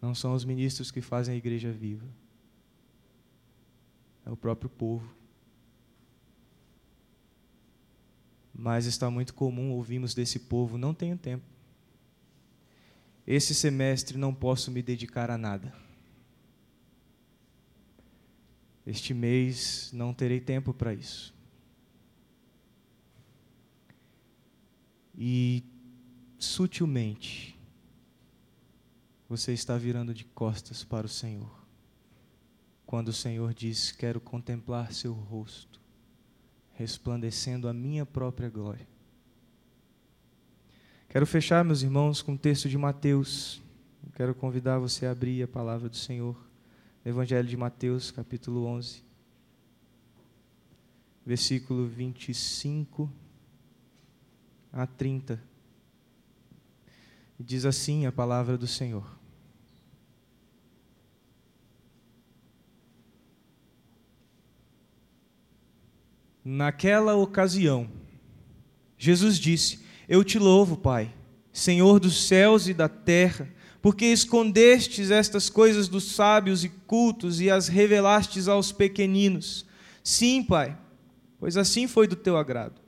[0.01, 2.22] Não são os ministros que fazem a igreja viva
[4.25, 5.14] é o próprio povo.
[8.55, 11.45] Mas está muito comum ouvirmos desse povo: não tenho tempo.
[13.27, 15.75] Esse semestre não posso me dedicar a nada.
[18.87, 21.33] Este mês não terei tempo para isso.
[25.16, 25.62] E
[26.37, 27.57] sutilmente
[29.29, 31.62] você está virando de costas para o Senhor
[32.93, 35.80] quando o Senhor diz: Quero contemplar seu rosto,
[36.74, 38.86] resplandecendo a minha própria glória.
[41.09, 43.62] Quero fechar, meus irmãos, com o texto de Mateus.
[44.14, 46.36] Quero convidar você a abrir a palavra do Senhor
[47.03, 49.03] Evangelho de Mateus, capítulo 11,
[51.24, 53.11] versículo 25
[54.70, 55.43] a 30.
[57.40, 59.22] Diz assim a palavra do Senhor.
[66.45, 67.88] Naquela ocasião,
[68.99, 71.12] Jesus disse: Eu te louvo, Pai,
[71.53, 73.49] Senhor dos céus e da terra,
[73.80, 79.64] porque escondestes estas coisas dos sábios e cultos e as revelastes aos pequeninos.
[80.03, 80.76] Sim, Pai,
[81.38, 82.80] pois assim foi do teu agrado.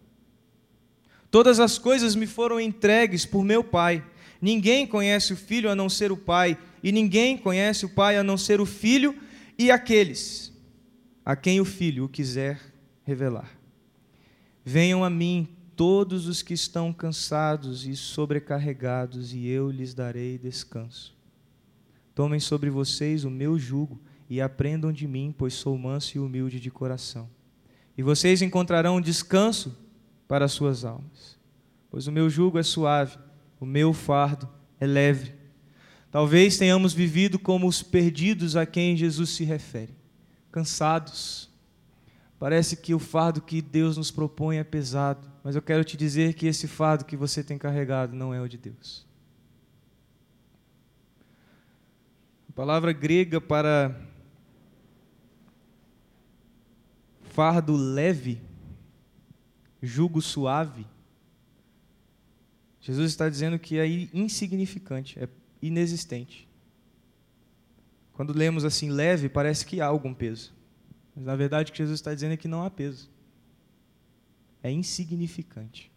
[1.30, 4.04] Todas as coisas me foram entregues por meu Pai.
[4.40, 8.24] Ninguém conhece o Filho a não ser o Pai, e ninguém conhece o Pai a
[8.24, 9.16] não ser o Filho
[9.56, 10.52] e aqueles
[11.24, 12.73] a quem o Filho o quiser
[13.04, 13.50] revelar.
[14.64, 21.14] Venham a mim todos os que estão cansados e sobrecarregados, e eu lhes darei descanso.
[22.14, 24.00] Tomem sobre vocês o meu jugo
[24.30, 27.28] e aprendam de mim, pois sou manso e humilde de coração.
[27.96, 29.76] E vocês encontrarão descanso
[30.26, 31.38] para as suas almas.
[31.90, 33.18] Pois o meu jugo é suave,
[33.60, 34.48] o meu fardo
[34.80, 35.32] é leve.
[36.10, 39.94] Talvez tenhamos vivido como os perdidos a quem Jesus se refere,
[40.50, 41.50] cansados.
[42.38, 46.34] Parece que o fardo que Deus nos propõe é pesado, mas eu quero te dizer
[46.34, 49.06] que esse fardo que você tem carregado não é o de Deus.
[52.48, 53.98] A palavra grega para
[57.22, 58.40] fardo leve
[59.84, 60.86] jugo suave,
[62.84, 65.26] Jesus está dizendo que é insignificante, é
[65.62, 66.46] inexistente.
[68.12, 70.52] Quando lemos assim leve, parece que há algum peso.
[71.14, 73.10] Mas na verdade o que Jesus está dizendo é que não há peso.
[74.62, 75.92] É insignificante.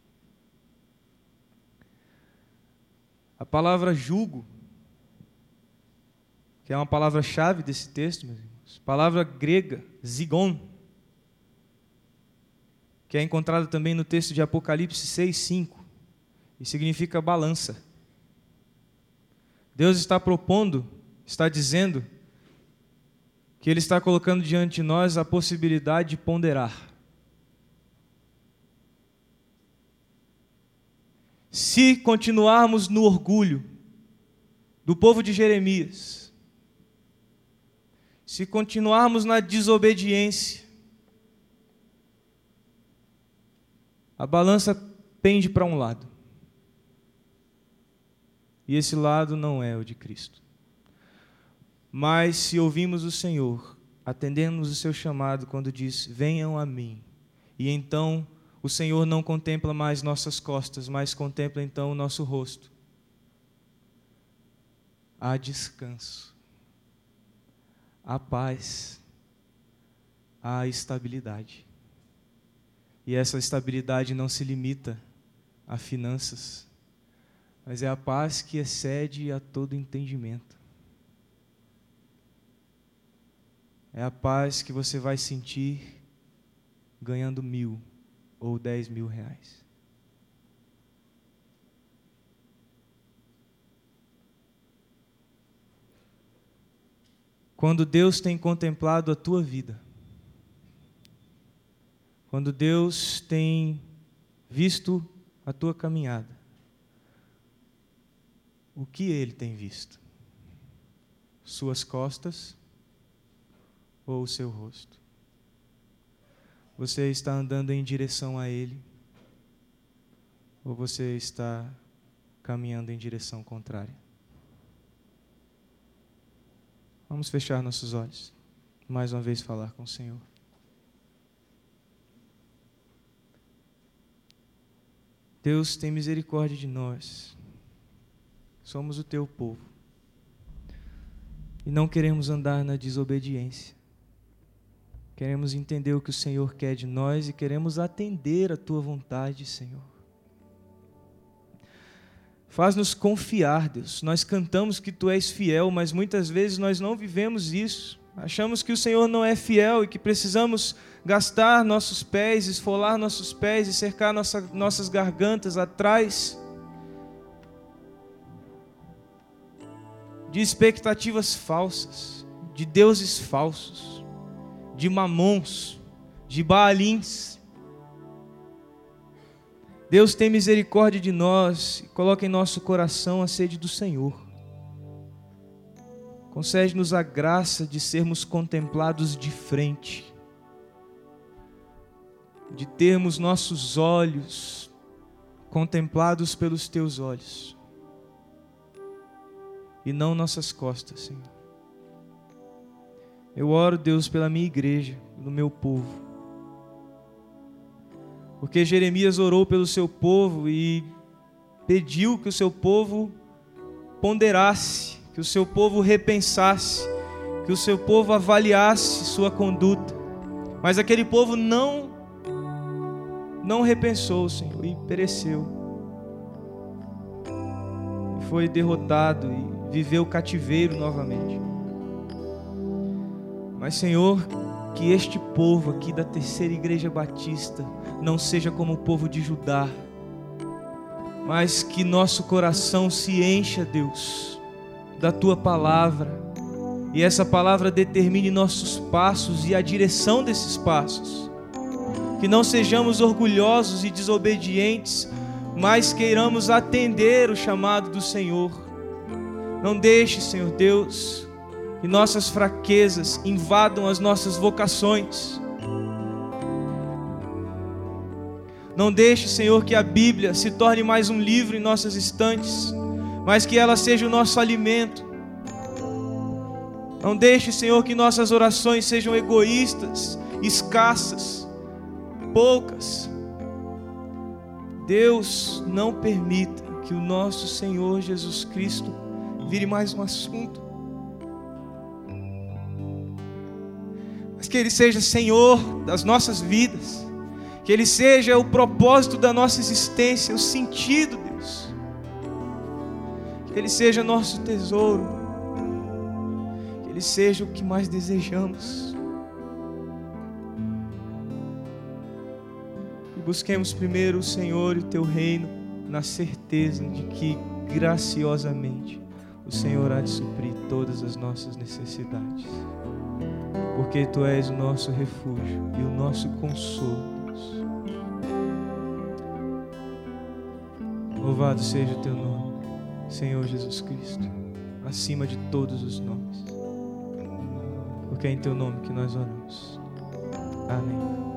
[3.39, 4.45] A palavra jugo,
[6.65, 10.59] que é uma palavra-chave desse texto, meus irmãos, palavra grega, zigon,
[13.07, 15.85] que é encontrado também no texto de Apocalipse 6, 5,
[16.59, 17.81] e significa balança.
[19.75, 20.85] Deus está propondo,
[21.25, 22.03] está dizendo,
[23.67, 26.89] que Ele está colocando diante de nós a possibilidade de ponderar.
[31.51, 33.61] Se continuarmos no orgulho
[34.85, 36.31] do povo de Jeremias,
[38.25, 40.63] se continuarmos na desobediência,
[44.17, 44.73] a balança
[45.21, 46.07] pende para um lado.
[48.65, 50.46] E esse lado não é o de Cristo.
[51.91, 57.01] Mas se ouvimos o Senhor, atendemos o seu chamado quando diz: Venham a mim.
[57.57, 58.27] E então
[58.61, 62.71] o Senhor não contempla mais nossas costas, mas contempla então o nosso rosto.
[65.19, 66.35] Há descanso,
[68.03, 69.01] há paz,
[70.43, 71.65] há estabilidade.
[73.05, 75.01] E essa estabilidade não se limita
[75.65, 76.67] a finanças,
[77.65, 80.56] mas é a paz que excede a todo entendimento.
[83.97, 85.99] É a paz que você vai sentir
[87.01, 87.81] ganhando mil
[88.39, 89.65] ou dez mil reais.
[97.55, 99.81] Quando Deus tem contemplado a tua vida,
[102.29, 103.81] quando Deus tem
[104.47, 105.03] visto
[105.43, 106.37] a tua caminhada,
[108.75, 109.99] o que Ele tem visto?
[111.43, 112.55] Suas costas
[114.07, 114.99] ou o seu rosto?
[116.77, 118.81] Você está andando em direção a Ele
[120.63, 121.71] ou você está
[122.41, 123.95] caminhando em direção contrária?
[127.09, 128.33] Vamos fechar nossos olhos.
[128.87, 130.19] Mais uma vez falar com o Senhor.
[135.41, 137.37] Deus tem misericórdia de nós.
[138.63, 139.65] Somos o teu povo.
[141.65, 143.76] E não queremos andar na desobediência.
[145.17, 149.47] Queremos entender o que o Senhor quer de nós e queremos atender a tua vontade,
[149.47, 149.81] Senhor.
[152.47, 154.03] Faz-nos confiar, Deus.
[154.03, 157.99] Nós cantamos que tu és fiel, mas muitas vezes nós não vivemos isso.
[158.15, 163.33] Achamos que o Senhor não é fiel e que precisamos gastar nossos pés, esfolar nossos
[163.33, 166.37] pés e cercar nossa, nossas gargantas atrás
[170.31, 174.05] de expectativas falsas, de deuses falsos,
[174.77, 175.81] de mamons,
[176.27, 177.39] de baalins.
[179.89, 184.13] Deus tem misericórdia de nós e coloca em nosso coração a sede do Senhor.
[186.31, 190.13] Concede-nos a graça de sermos contemplados de frente,
[192.55, 194.71] de termos nossos olhos
[195.49, 197.57] contemplados pelos teus olhos
[199.83, 201.36] e não nossas costas, Senhor.
[203.37, 205.87] Eu oro, Deus, pela minha igreja, pelo meu povo.
[208.41, 210.83] Porque Jeremias orou pelo seu povo e
[211.65, 213.11] pediu que o seu povo
[214.01, 216.87] ponderasse que o seu povo repensasse,
[217.43, 219.91] que o seu povo avaliasse sua conduta.
[220.61, 221.89] Mas aquele povo não
[223.43, 225.47] não repensou, Senhor, e pereceu.
[228.21, 231.46] E foi derrotado e viveu cativeiro novamente.
[233.59, 234.19] Mas, Senhor,
[234.75, 237.65] que este povo aqui da terceira igreja batista
[238.01, 239.67] não seja como o povo de Judá,
[241.25, 244.39] mas que nosso coração se encha, Deus,
[244.99, 246.25] da tua palavra.
[246.93, 251.29] E essa palavra determine nossos passos e a direção desses passos.
[252.19, 255.09] Que não sejamos orgulhosos e desobedientes,
[255.55, 258.51] mas queiramos atender o chamado do Senhor.
[259.61, 261.26] Não deixe, Senhor Deus,
[261.81, 265.39] que nossas fraquezas invadam as nossas vocações.
[268.75, 272.73] Não deixe, Senhor, que a Bíblia se torne mais um livro em nossas estantes
[273.27, 275.05] mas que ela seja o nosso alimento.
[277.03, 281.45] Não deixe, Senhor, que nossas orações sejam egoístas, escassas,
[282.33, 283.09] poucas.
[284.87, 288.95] Deus não permita que o nosso Senhor Jesus Cristo
[289.49, 290.61] vire mais um assunto.
[294.49, 297.05] Que Ele seja Senhor das nossas vidas,
[297.63, 301.73] que Ele seja o propósito da nossa existência, o sentido, Deus.
[303.47, 305.05] Que Ele seja nosso tesouro,
[306.83, 308.95] que Ele seja o que mais desejamos.
[313.15, 315.49] E busquemos primeiro o Senhor e o Teu reino,
[315.87, 317.37] na certeza de que
[317.73, 319.01] graciosamente
[319.45, 322.45] o Senhor há de suprir todas as nossas necessidades,
[323.75, 327.17] porque Tu és o nosso refúgio e o nosso consolo.
[331.19, 332.37] Louvado seja o Teu nome.
[333.09, 334.29] Senhor Jesus Cristo,
[334.85, 336.43] acima de todos os nomes.
[338.09, 339.79] Porque é em teu nome que nós oramos.
[340.69, 341.36] Amém.